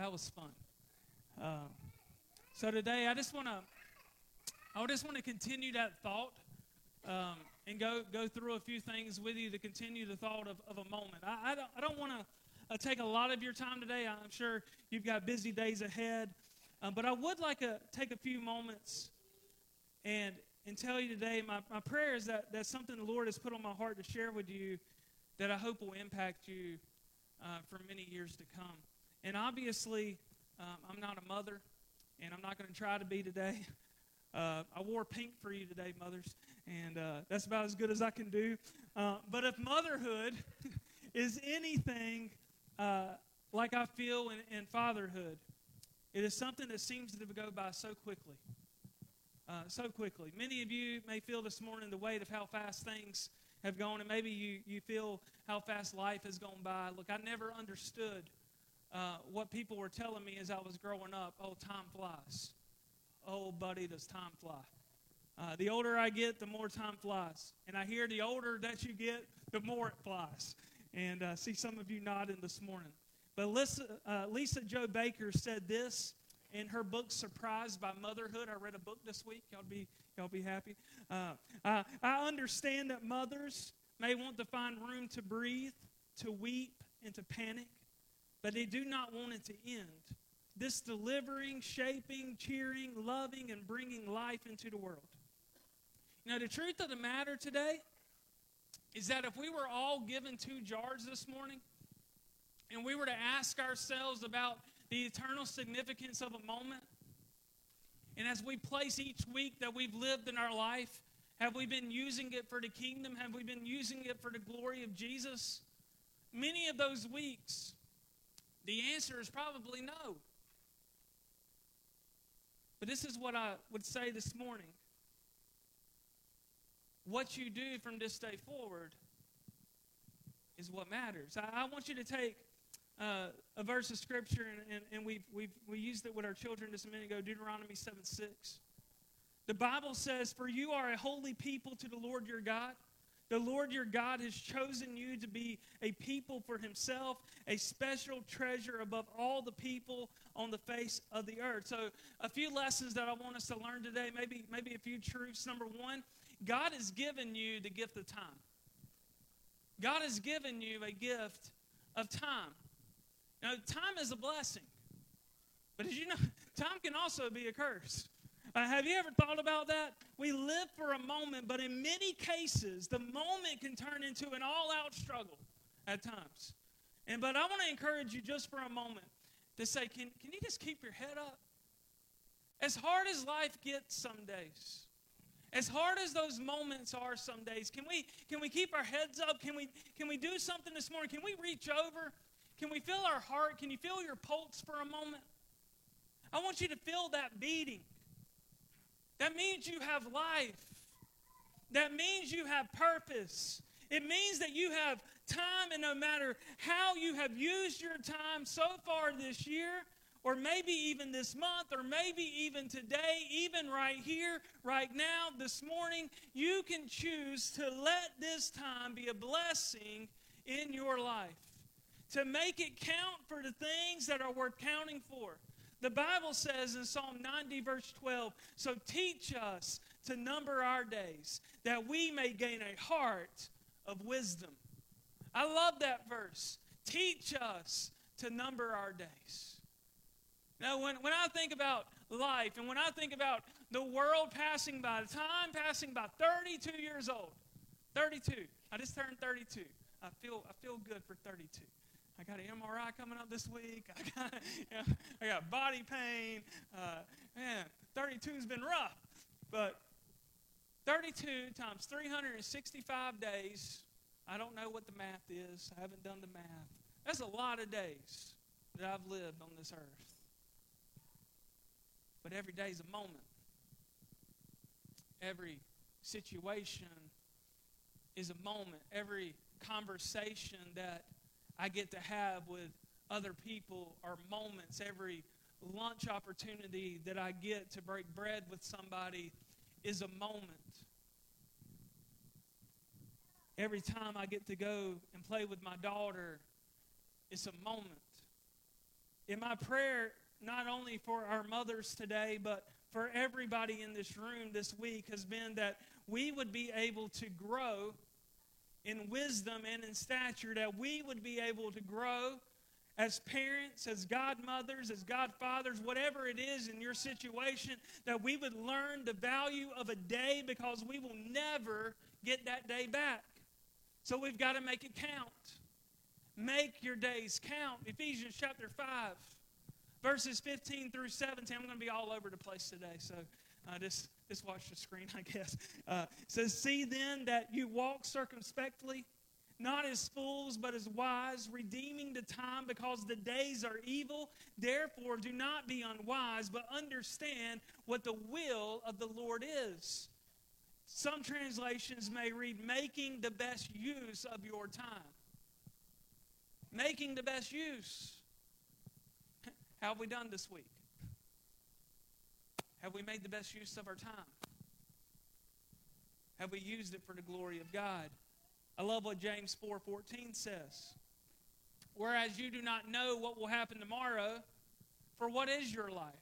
[0.00, 0.48] that was fun.
[1.42, 1.68] Uh,
[2.56, 3.58] so today, I just want to,
[4.74, 6.32] I just want to continue that thought
[7.06, 7.36] um,
[7.66, 10.78] and go go through a few things with you to continue the thought of, of
[10.78, 11.22] a moment.
[11.22, 12.24] I, I don't, I don't want to
[12.70, 14.06] uh, take a lot of your time today.
[14.08, 16.30] I'm sure you've got busy days ahead,
[16.82, 19.10] um, but I would like to take a few moments
[20.06, 20.34] and
[20.66, 21.42] and tell you today.
[21.46, 24.10] My, my prayer is that that's something the Lord has put on my heart to
[24.10, 24.78] share with you
[25.36, 26.78] that I hope will impact you
[27.42, 28.78] uh, for many years to come.
[29.22, 30.18] And obviously,
[30.58, 31.60] um, I'm not a mother,
[32.20, 33.60] and I'm not going to try to be today.
[34.32, 36.36] Uh, I wore pink for you today, mothers,
[36.68, 38.56] and uh, that's about as good as I can do.
[38.94, 40.36] Uh, but if motherhood
[41.14, 42.30] is anything
[42.78, 43.06] uh,
[43.52, 45.36] like I feel in, in, fatherhood,
[46.14, 48.36] it is something that seems to go by so quickly.
[49.48, 50.32] Uh, so quickly.
[50.38, 53.30] Many of you may feel this morning the weight of how fast things
[53.64, 56.90] have gone, and maybe you, you feel how fast life has gone by.
[56.96, 58.30] Look, I never understood
[58.92, 61.34] uh, what people were telling me as I was growing up.
[61.40, 62.50] Oh, time flies.
[63.26, 64.62] Oh, buddy, does time fly.
[65.38, 67.54] Uh, the older I get, the more time flies.
[67.66, 70.54] And I hear the older that you get, the more it flies.
[70.92, 72.92] And uh, see some of you nodding this morning.
[73.36, 76.14] But Lisa, uh, Lisa Jo Baker said this
[76.52, 78.48] in her book Surprised by Motherhood.
[78.50, 79.44] I read a book this week.
[79.52, 79.86] Y'all be
[80.18, 80.76] y'all be happy.
[81.10, 81.32] Uh,
[81.64, 85.72] I, I understand that mothers may want to find room to breathe,
[86.18, 86.72] to weep,
[87.04, 87.68] and to panic,
[88.42, 89.88] but they do not want it to end.
[90.56, 95.06] This delivering, shaping, cheering, loving, and bringing life into the world.
[96.26, 97.80] Now, the truth of the matter today
[98.94, 101.60] is that if we were all given two jars this morning
[102.72, 104.58] and we were to ask ourselves about
[104.90, 106.82] the eternal significance of a moment,
[108.16, 111.00] and as we place each week that we've lived in our life,
[111.40, 113.16] have we been using it for the kingdom?
[113.16, 115.62] Have we been using it for the glory of Jesus?
[116.34, 117.74] Many of those weeks,
[118.70, 120.16] the answer is probably no.
[122.78, 124.68] But this is what I would say this morning.
[127.04, 128.94] What you do from this day forward
[130.56, 131.36] is what matters.
[131.36, 132.36] I, I want you to take
[133.00, 136.34] uh, a verse of scripture, and, and, and we've, we've, we used it with our
[136.34, 138.60] children just a minute ago Deuteronomy 7 6.
[139.48, 142.74] The Bible says, For you are a holy people to the Lord your God.
[143.30, 148.22] The Lord your God has chosen you to be a people for himself, a special
[148.28, 151.68] treasure above all the people on the face of the earth.
[151.68, 151.90] So,
[152.20, 155.46] a few lessons that I want us to learn today, maybe, maybe a few truths.
[155.46, 156.02] Number one,
[156.44, 158.40] God has given you the gift of time.
[159.80, 161.52] God has given you a gift
[161.96, 162.50] of time.
[163.42, 164.64] Now, time is a blessing.
[165.76, 166.16] But as you know,
[166.56, 168.08] time can also be a curse.
[168.54, 169.94] Uh, have you ever thought about that?
[170.18, 174.42] We live for a moment, but in many cases, the moment can turn into an
[174.42, 175.38] all out struggle
[175.86, 176.54] at times.
[177.06, 179.06] And but I want to encourage you just for a moment
[179.56, 181.38] to say, can, can you just keep your head up?
[182.60, 184.86] As hard as life gets some days,
[185.52, 189.20] as hard as those moments are some days, can we can we keep our heads
[189.20, 189.40] up?
[189.40, 191.08] Can we can we do something this morning?
[191.08, 192.12] Can we reach over?
[192.58, 193.58] Can we feel our heart?
[193.58, 195.22] Can you feel your pulse for a moment?
[196.32, 197.80] I want you to feel that beating.
[199.20, 200.56] That means you have life.
[201.72, 203.62] That means you have purpose.
[203.90, 204.98] It means that you have
[205.28, 209.84] time, and no matter how you have used your time so far this year,
[210.24, 215.62] or maybe even this month, or maybe even today, even right here, right now, this
[215.62, 220.08] morning, you can choose to let this time be a blessing
[220.46, 221.36] in your life.
[222.12, 225.38] To make it count for the things that are worth counting for.
[225.80, 231.40] The Bible says in Psalm 90, verse 12, so teach us to number our days,
[231.64, 233.48] that we may gain a heart
[233.86, 234.50] of wisdom.
[235.34, 236.58] I love that verse.
[236.84, 239.56] Teach us to number our days.
[240.60, 244.82] Now, when, when I think about life and when I think about the world passing
[244.82, 247.32] by, the time passing by, 32 years old,
[247.94, 248.32] 32.
[248.70, 249.60] I just turned 32.
[250.02, 251.62] I feel, I feel good for 32.
[252.20, 253.86] I got an MRI coming up this week.
[253.96, 256.42] I got, you know, I got body pain.
[256.76, 256.98] Uh,
[257.34, 257.64] man,
[257.94, 258.98] 32 has been rough.
[259.50, 259.76] But
[260.86, 263.84] 32 times 365 days,
[264.28, 265.70] I don't know what the math is.
[265.78, 266.44] I haven't done the math.
[267.06, 268.34] That's a lot of days
[268.78, 270.14] that I've lived on this earth.
[272.22, 273.24] But every day is a moment.
[275.22, 275.58] Every
[276.02, 276.86] situation
[278.14, 278.82] is a moment.
[278.92, 279.34] Every
[279.66, 281.04] conversation that
[281.60, 282.70] I get to have with
[283.10, 285.24] other people or moments, every
[285.74, 289.30] lunch opportunity that I get to break bread with somebody
[289.84, 290.46] is a moment.
[293.58, 296.40] Every time I get to go and play with my daughter,
[297.30, 297.90] it's a moment.
[299.28, 304.50] in my prayer, not only for our mothers today, but for everybody in this room
[304.52, 305.76] this week, has been that
[306.08, 307.94] we would be able to grow
[308.84, 312.34] in wisdom and in stature, that we would be able to grow
[312.98, 317.72] as parents, as godmothers, as godfathers, whatever it is in your situation,
[318.04, 321.94] that we would learn the value of a day because we will never
[322.24, 323.24] get that day back.
[324.02, 325.30] So we've got to make it count.
[326.36, 327.80] Make your days count.
[327.86, 328.86] Ephesians chapter 5,
[330.02, 331.56] verses 15 through 17.
[331.56, 333.14] I'm going to be all over the place today, so
[333.68, 335.56] uh, just, just watch the screen, I guess.
[335.86, 339.04] Uh, says, See then that you walk circumspectly,
[339.58, 344.30] not as fools, but as wise, redeeming the time because the days are evil.
[344.56, 350.08] Therefore, do not be unwise, but understand what the will of the Lord is.
[350.86, 354.86] Some translations may read, making the best use of your time
[356.72, 358.12] making the best use.
[359.80, 360.66] How have we done this week?
[362.82, 364.12] Have we made the best use of our time?
[366.38, 368.08] Have we used it for the glory of God?
[368.78, 370.94] I love what James 4:14 says.
[371.94, 374.42] Whereas you do not know what will happen tomorrow,
[375.18, 376.14] for what is your life?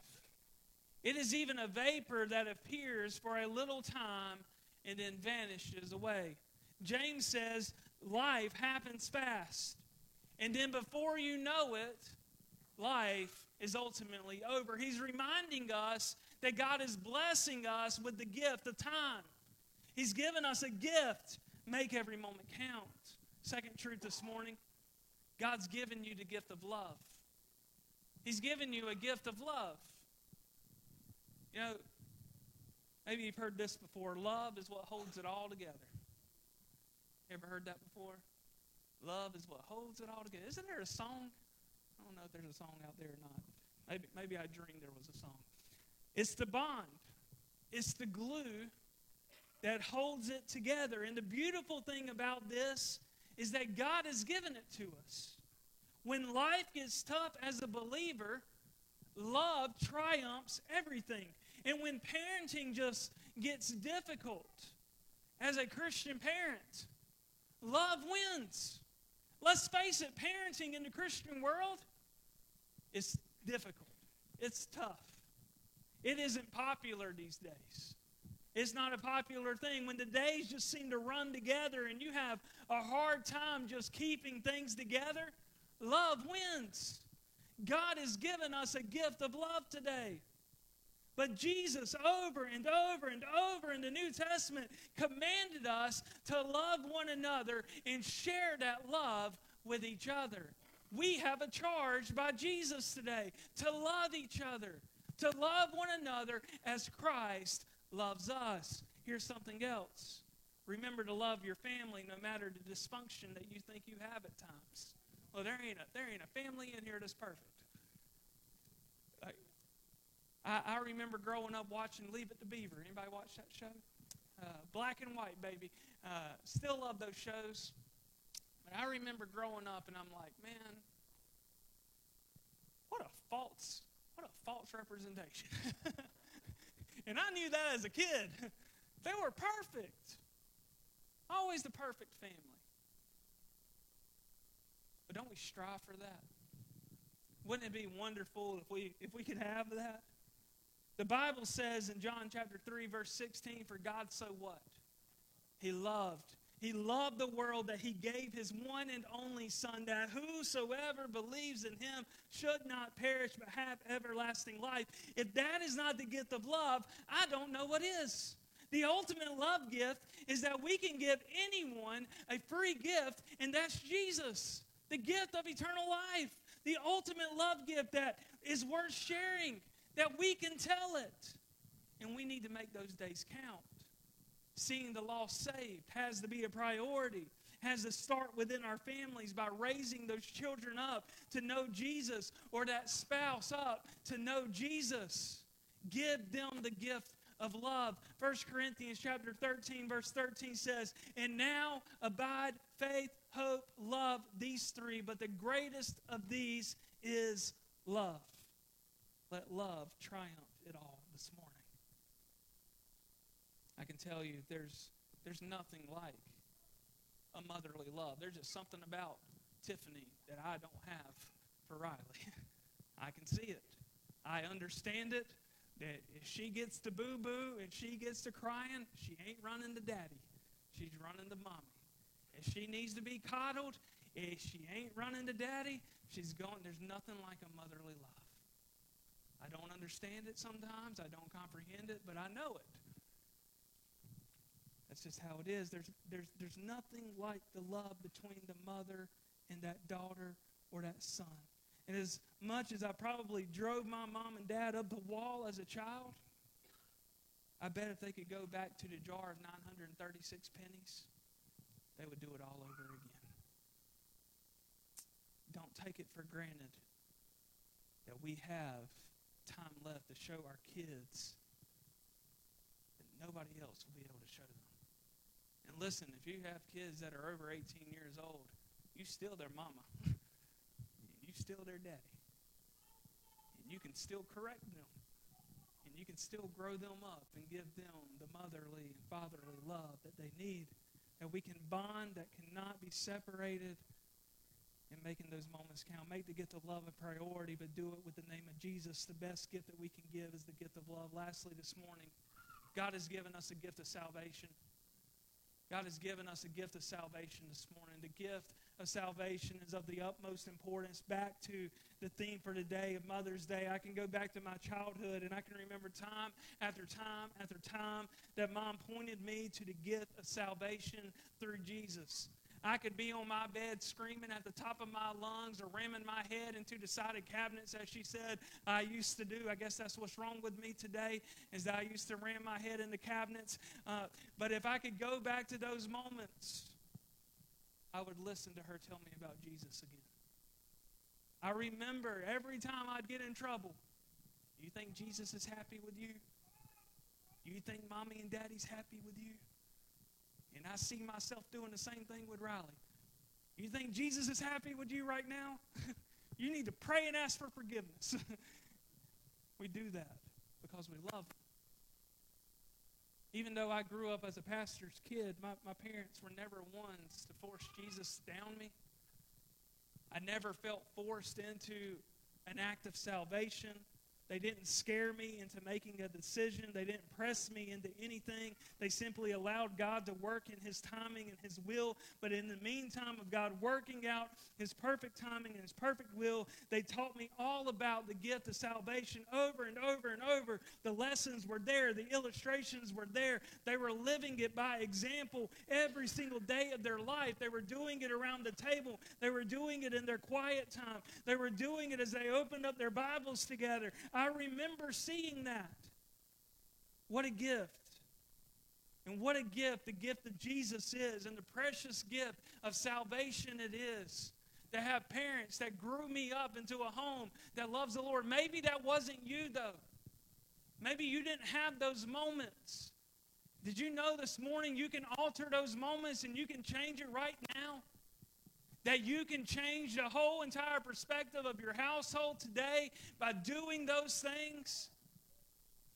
[1.04, 4.38] It is even a vapor that appears for a little time
[4.84, 6.36] and then vanishes away.
[6.82, 7.72] James says
[8.02, 9.76] life happens fast.
[10.40, 11.98] And then before you know it,
[12.76, 14.76] life is ultimately over.
[14.76, 19.24] He's reminding us that God is blessing us with the gift of time.
[19.94, 21.38] He's given us a gift.
[21.66, 22.86] Make every moment count.
[23.42, 24.56] Second truth this morning
[25.40, 26.96] God's given you the gift of love.
[28.24, 29.76] He's given you a gift of love.
[31.54, 31.72] You know,
[33.06, 35.72] maybe you've heard this before love is what holds it all together.
[37.32, 38.18] Ever heard that before?
[39.02, 40.44] Love is what holds it all together.
[40.48, 41.30] Isn't there a song?
[41.98, 43.40] I don't know if there's a song out there or not.
[43.88, 45.38] Maybe, maybe I dreamed there was a song.
[46.14, 46.86] It's the bond,
[47.72, 48.68] it's the glue
[49.62, 51.02] that holds it together.
[51.02, 53.00] And the beautiful thing about this
[53.36, 55.36] is that God has given it to us.
[56.04, 58.42] When life gets tough as a believer,
[59.16, 61.26] love triumphs everything.
[61.64, 64.46] And when parenting just gets difficult,
[65.40, 66.86] as a Christian parent,
[67.62, 68.77] love wins.
[69.42, 71.78] Let's face it, parenting in the Christian world
[72.92, 73.88] is difficult.
[74.40, 75.00] It's tough.
[76.02, 77.94] It isn't popular these days.
[78.54, 79.86] It's not a popular thing.
[79.86, 82.40] When the days just seem to run together and you have
[82.70, 85.32] a hard time just keeping things together,
[85.80, 87.00] love wins.
[87.64, 90.20] God has given us a gift of love today.
[91.18, 96.78] But Jesus, over and over and over in the New Testament, commanded us to love
[96.88, 100.52] one another and share that love with each other.
[100.92, 104.78] We have a charge by Jesus today to love each other,
[105.18, 108.84] to love one another as Christ loves us.
[109.04, 110.20] Here's something else.
[110.68, 114.38] Remember to love your family no matter the dysfunction that you think you have at
[114.38, 114.94] times.
[115.34, 117.57] Well, there ain't a, there ain't a family in here that's perfect.
[120.44, 122.76] I, I remember growing up watching Leave It to Beaver.
[122.84, 123.72] Anybody watch that show?
[124.40, 125.70] Uh, black and white, baby.
[126.04, 127.72] Uh, still love those shows.
[128.64, 130.74] But I remember growing up, and I'm like, man,
[132.88, 133.82] what a false,
[134.14, 135.48] what a false representation.
[137.06, 138.30] and I knew that as a kid.
[139.04, 140.18] they were perfect.
[141.30, 142.34] Always the perfect family.
[145.06, 146.22] But don't we strive for that?
[147.44, 150.02] Wouldn't it be wonderful if we if we could have that?
[150.98, 154.60] The Bible says in John chapter 3, verse 16, for God so what?
[155.58, 156.34] He loved.
[156.60, 161.64] He loved the world that he gave his one and only Son, that whosoever believes
[161.64, 164.86] in him should not perish but have everlasting life.
[165.16, 168.34] If that is not the gift of love, I don't know what is.
[168.72, 173.78] The ultimate love gift is that we can give anyone a free gift, and that's
[173.78, 176.30] Jesus, the gift of eternal life,
[176.64, 179.60] the ultimate love gift that is worth sharing
[179.98, 181.34] that we can tell it.
[182.00, 183.60] And we need to make those days count.
[184.54, 187.26] Seeing the lost saved has to be a priority,
[187.60, 192.64] has to start within our families by raising those children up to know Jesus or
[192.66, 195.42] that spouse up to know Jesus.
[195.90, 197.96] Give them the gift of love.
[198.20, 205.00] 1 Corinthians chapter 13 verse 13 says, "And now abide faith, hope, love, these three,
[205.00, 207.54] but the greatest of these is
[207.86, 208.20] love."
[209.30, 211.54] Let love triumph it all this morning.
[213.78, 214.90] I can tell you there's,
[215.24, 216.18] there's nothing like
[217.34, 218.16] a motherly love.
[218.20, 219.18] There's just something about
[219.64, 221.14] Tiffany that I don't have
[221.66, 221.96] for Riley.
[223.00, 223.62] I can see it.
[224.24, 225.26] I understand it.
[225.80, 229.76] That if she gets to boo boo and she gets to crying, she ain't running
[229.76, 230.18] to daddy.
[230.76, 231.78] She's running to mommy.
[232.34, 233.78] If she needs to be coddled,
[234.16, 235.80] if she ain't running to daddy,
[236.10, 236.58] she's going.
[236.64, 238.17] There's nothing like a motherly love.
[239.42, 241.00] I don't understand it sometimes.
[241.00, 242.66] I don't comprehend it, but I know it.
[244.88, 245.70] That's just how it is.
[245.70, 249.08] There's, there's, there's nothing like the love between the mother
[249.50, 250.36] and that daughter
[250.72, 251.26] or that son.
[251.86, 255.58] And as much as I probably drove my mom and dad up the wall as
[255.58, 256.14] a child,
[257.60, 261.04] I bet if they could go back to the jar of 936 pennies,
[261.98, 263.10] they would do it all over again.
[265.52, 266.70] Don't take it for granted
[268.06, 268.88] that we have
[269.48, 271.34] time left to show our kids
[273.00, 274.68] that nobody else will be able to show them.
[275.68, 278.48] And listen, if you have kids that are over 18 years old,
[278.96, 279.84] you still their mama.
[281.26, 282.16] you still their daddy.
[283.62, 284.88] And you can still correct them.
[285.84, 289.96] And you can still grow them up and give them the motherly and fatherly love
[290.04, 290.68] that they need.
[291.20, 293.76] That we can bond that cannot be separated
[294.92, 296.08] and making those moments count.
[296.08, 299.04] Make the gift of love a priority, but do it with the name of Jesus.
[299.04, 301.12] The best gift that we can give is the gift of love.
[301.12, 302.08] Lastly, this morning,
[302.74, 304.48] God has given us a gift of salvation.
[305.70, 307.96] God has given us a gift of salvation this morning.
[308.00, 311.02] The gift of salvation is of the utmost importance.
[311.08, 311.68] Back to
[312.00, 315.32] the theme for today of Mother's Day, I can go back to my childhood and
[315.32, 320.18] I can remember time after time after time that mom pointed me to the gift
[320.18, 322.30] of salvation through Jesus.
[322.64, 326.04] I could be on my bed screaming at the top of my lungs or ramming
[326.06, 329.48] my head into decided cabinets, as she said I used to do.
[329.50, 331.22] I guess that's what's wrong with me today,
[331.52, 333.58] is that I used to ram my head into cabinets.
[333.86, 334.06] Uh,
[334.38, 336.70] but if I could go back to those moments,
[337.94, 340.02] I would listen to her tell me about Jesus again.
[341.42, 343.74] I remember every time I'd get in trouble.
[344.60, 346.08] You think Jesus is happy with you?
[347.44, 349.34] You think mommy and daddy's happy with you?
[350.58, 352.66] And I see myself doing the same thing with Riley.
[353.56, 355.58] You think Jesus is happy with you right now?
[356.38, 358.16] you need to pray and ask for forgiveness.
[359.60, 360.16] we do that
[360.60, 361.36] because we love him.
[363.32, 367.26] Even though I grew up as a pastor's kid, my, my parents were never ones
[367.28, 368.70] to force Jesus down me.
[370.12, 371.96] I never felt forced into
[372.46, 373.76] an act of salvation.
[374.28, 376.66] They didn't scare me into making a decision.
[376.74, 378.54] They didn't press me into anything.
[378.78, 381.96] They simply allowed God to work in His timing and His will.
[382.20, 386.46] But in the meantime of God working out His perfect timing and His perfect will,
[386.70, 390.60] they taught me all about the gift of salvation over and over and over.
[390.82, 393.40] The lessons were there, the illustrations were there.
[393.64, 397.38] They were living it by example every single day of their life.
[397.38, 401.00] They were doing it around the table, they were doing it in their quiet time,
[401.24, 403.92] they were doing it as they opened up their Bibles together.
[404.18, 405.70] I remember seeing that.
[407.08, 407.70] What a gift.
[409.06, 413.60] And what a gift the gift of Jesus is, and the precious gift of salvation
[413.60, 414.32] it is.
[414.72, 418.26] To have parents that grew me up into a home that loves the Lord.
[418.26, 419.78] Maybe that wasn't you, though.
[420.82, 422.92] Maybe you didn't have those moments.
[423.64, 427.08] Did you know this morning you can alter those moments and you can change it
[427.10, 427.82] right now?
[428.88, 434.24] That you can change the whole entire perspective of your household today by doing those
[434.26, 434.88] things.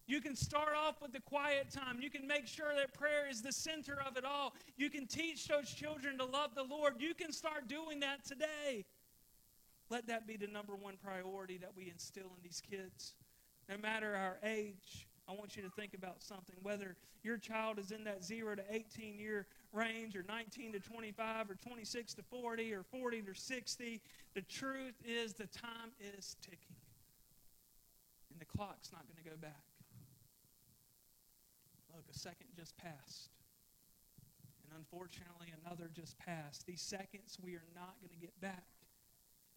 [0.06, 2.00] You can start off with the quiet time.
[2.02, 4.52] You can make sure that prayer is the center of it all.
[4.76, 6.96] You can teach those children to love the Lord.
[6.98, 8.84] You can start doing that today.
[9.88, 13.14] Let that be the number one priority that we instill in these kids.
[13.70, 14.71] No matter our age,
[15.56, 16.56] you to think about something.
[16.62, 21.50] Whether your child is in that 0 to 18 year range, or 19 to 25,
[21.50, 24.00] or 26 to 40, or 40 to 60,
[24.34, 26.76] the truth is the time is ticking.
[28.30, 29.64] And the clock's not going to go back.
[31.94, 33.28] Look, a second just passed.
[34.64, 36.66] And unfortunately, another just passed.
[36.66, 38.64] These seconds we are not going to get back.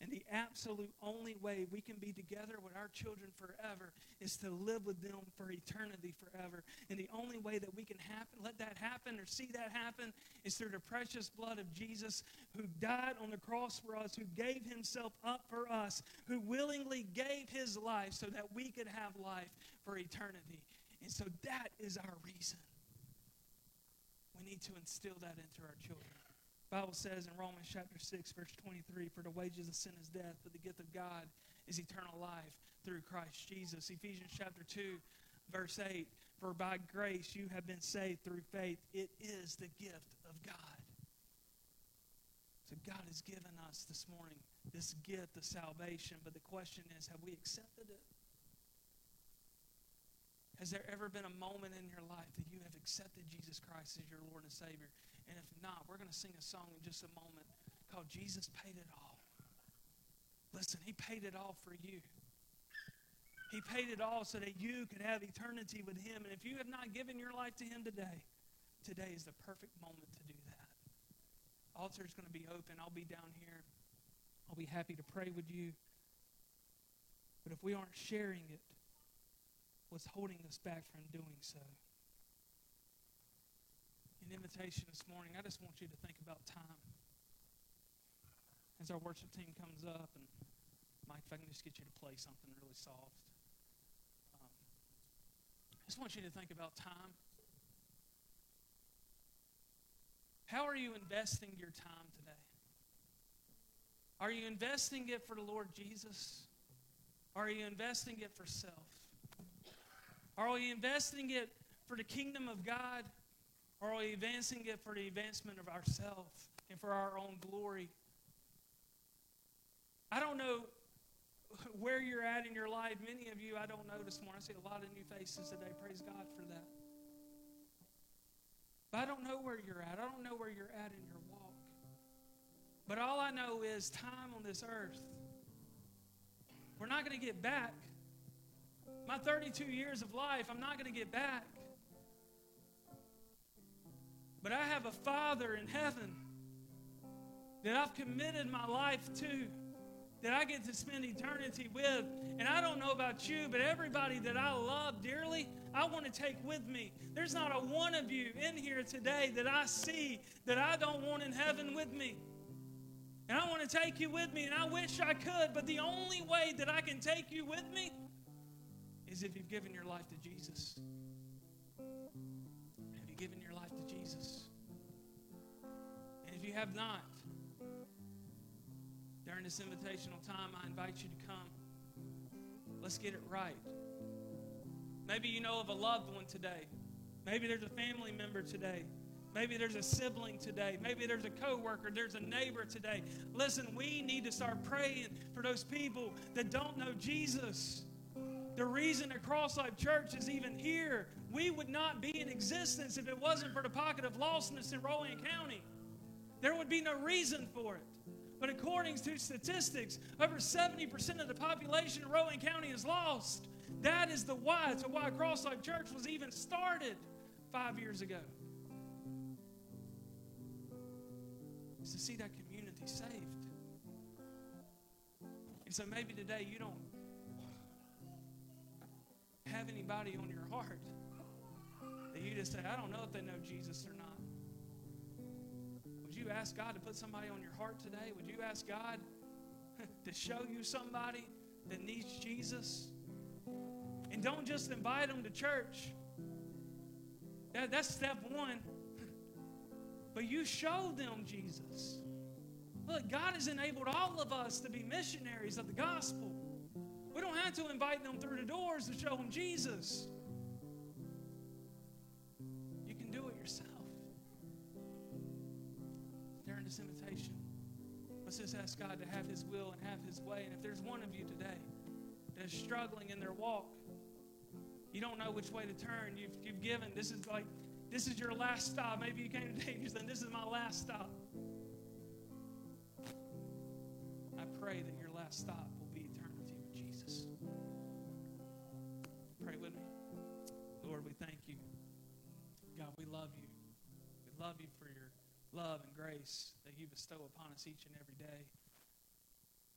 [0.02, 4.50] And the absolute only way we can be together with our children forever is to
[4.50, 6.64] live with them for eternity forever.
[6.90, 10.12] And the only way that we can happen, let that happen or see that happen
[10.44, 12.24] is through the precious blood of Jesus
[12.58, 17.08] who died on the cross for us, who gave himself up for us, who willingly
[17.14, 19.50] gave his life so that we could have life
[19.86, 20.62] for eternity.
[21.02, 22.60] And so that is our reason.
[24.38, 26.15] We need to instill that into our children.
[26.76, 30.36] Bible says in Romans chapter 6, verse 23, for the wages of sin is death,
[30.44, 31.24] but the gift of God
[31.68, 33.90] is eternal life through Christ Jesus.
[33.90, 35.00] Ephesians chapter 2,
[35.54, 36.06] verse 8,
[36.38, 38.80] for by grace you have been saved through faith.
[38.94, 40.76] It is the gift of God.
[42.70, 47.08] So God has given us this morning this gift of salvation, but the question is,
[47.08, 48.02] have we accepted it?
[50.60, 54.00] Has there ever been a moment in your life that you have accepted Jesus Christ
[54.00, 54.88] as your Lord and Savior?
[55.28, 57.48] And if not, we're going to sing a song in just a moment
[57.92, 59.20] called Jesus Paid It All.
[60.54, 62.00] Listen, He paid it all for you.
[63.52, 66.24] He paid it all so that you could have eternity with Him.
[66.24, 68.24] And if you have not given your life to Him today,
[68.84, 70.68] today is the perfect moment to do that.
[71.76, 72.80] Altar is going to be open.
[72.80, 73.64] I'll be down here.
[74.50, 75.74] I'll be happy to pray with you.
[77.44, 78.62] But if we aren't sharing it,
[79.90, 81.62] what's holding us back from doing so?
[84.26, 86.82] An invitation this morning, I just want you to think about time.
[88.82, 90.26] As our worship team comes up, and
[91.08, 93.22] Mike, if I can just get you to play something really soft.
[94.34, 94.50] Um,
[95.72, 97.14] I just want you to think about time.
[100.46, 102.42] How are you investing your time today?
[104.20, 106.44] Are you investing it for the Lord Jesus?
[107.36, 109.05] Are you investing it for self?
[110.38, 111.50] Are we investing it
[111.88, 113.04] for the kingdom of God?
[113.82, 117.90] Or are we advancing it for the advancement of ourselves and for our own glory?
[120.12, 120.66] I don't know
[121.80, 122.96] where you're at in your life.
[123.06, 124.42] Many of you I don't know this morning.
[124.42, 125.72] I see a lot of new faces today.
[125.82, 126.64] Praise God for that.
[128.92, 130.00] But I don't know where you're at.
[130.00, 131.54] I don't know where you're at in your walk.
[132.88, 135.02] But all I know is time on this earth.
[136.80, 137.74] We're not going to get back.
[139.08, 141.46] My 32 years of life, I'm not going to get back.
[144.42, 146.16] But I have a Father in heaven
[147.64, 149.48] that I've committed my life to,
[150.22, 152.06] that I get to spend eternity with.
[152.38, 156.12] And I don't know about you, but everybody that I love dearly, I want to
[156.12, 156.92] take with me.
[157.16, 161.02] There's not a one of you in here today that I see that I don't
[161.02, 162.16] want in heaven with me.
[163.28, 165.80] And I want to take you with me, and I wish I could, but the
[165.80, 167.92] only way that I can take you with me
[169.16, 170.76] is if you've given your life to Jesus.
[171.78, 174.50] Have you given your life to Jesus?
[176.28, 177.00] And if you have not,
[179.26, 181.48] during this invitational time, I invite you to come.
[182.82, 183.56] Let's get it right.
[185.08, 186.68] Maybe you know of a loved one today.
[187.26, 188.84] Maybe there's a family member today.
[189.34, 190.78] Maybe there's a sibling today.
[190.84, 191.90] Maybe there's a coworker.
[191.90, 193.02] There's a neighbor today.
[193.34, 197.86] Listen, we need to start praying for those people that don't know Jesus.
[198.56, 202.98] The reason that Cross Life Church is even here, we would not be in existence
[202.98, 205.62] if it wasn't for the pocket of lostness in Rowan County.
[206.42, 207.82] There would be no reason for it.
[208.40, 213.48] But according to statistics, over 70% of the population in Rowan County is lost.
[213.82, 216.96] That is the why to why Cross Life Church was even started
[217.52, 218.20] five years ago.
[221.84, 223.48] Is to see that community saved.
[225.66, 226.74] And so maybe today you don't
[229.56, 230.80] have anybody on your heart
[232.14, 234.20] that you just say, I don't know if they know Jesus or not.
[236.04, 238.12] Would you ask God to put somebody on your heart today?
[238.18, 239.00] Would you ask God
[240.06, 241.26] to show you somebody
[241.70, 242.88] that needs Jesus?
[244.12, 245.94] And don't just invite them to church.
[247.54, 248.60] That, that's step one.
[250.14, 252.00] But you show them Jesus.
[252.88, 256.35] Look, God has enabled all of us to be missionaries of the gospel.
[257.16, 260.08] We don't have to invite them through the doors to show them Jesus.
[262.86, 263.70] You can do it yourself.
[266.46, 267.34] During this invitation,
[268.26, 270.42] let's just ask God to have His will and have His way.
[270.44, 271.58] And if there's one of you today
[272.36, 273.72] that is struggling in their walk,
[274.92, 276.18] you don't know which way to turn.
[276.18, 276.90] You've, you've given.
[276.94, 277.46] This is like,
[277.90, 279.00] this is your last stop.
[279.00, 281.10] Maybe you came today and you said, This is my last stop.
[284.38, 285.70] I pray that your last stop
[289.46, 289.86] Pray with me.
[290.84, 291.56] Lord, we thank you.
[292.80, 293.48] God, we love you.
[294.26, 295.12] We love you for your
[295.54, 298.42] love and grace that you bestow upon us each and every day.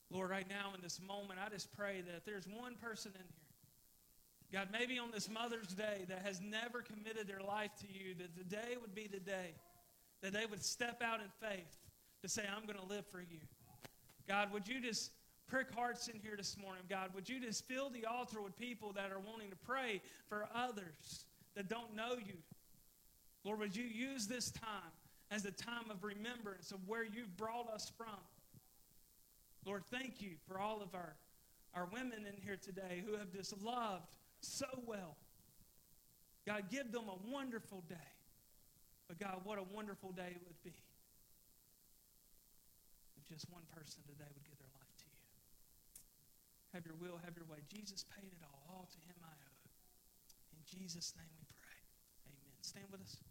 [0.09, 3.45] Lord, right now in this moment, I just pray that there's one person in here,
[4.51, 8.35] God, maybe on this Mother's Day that has never committed their life to you, that
[8.35, 9.53] today would be the day
[10.23, 11.77] that they would step out in faith
[12.23, 13.39] to say, I'm going to live for you.
[14.27, 15.11] God, would you just
[15.49, 17.09] prick hearts in here this morning, God?
[17.15, 21.25] Would you just fill the altar with people that are wanting to pray for others
[21.55, 22.35] that don't know you?
[23.43, 24.91] Lord, would you use this time
[25.31, 28.19] as a time of remembrance of where you've brought us from?
[29.65, 31.15] Lord, thank you for all of our,
[31.73, 35.15] our women in here today who have just loved so well.
[36.47, 37.95] God, give them a wonderful day.
[39.07, 40.73] But God, what a wonderful day it would be
[43.17, 45.21] if just one person today would give their life to you.
[46.73, 47.65] Have your will, have your way.
[47.65, 48.61] Jesus paid it all.
[48.69, 49.69] All to him I owe.
[50.53, 51.81] In Jesus' name we pray.
[52.29, 52.53] Amen.
[52.61, 53.28] Stand with us.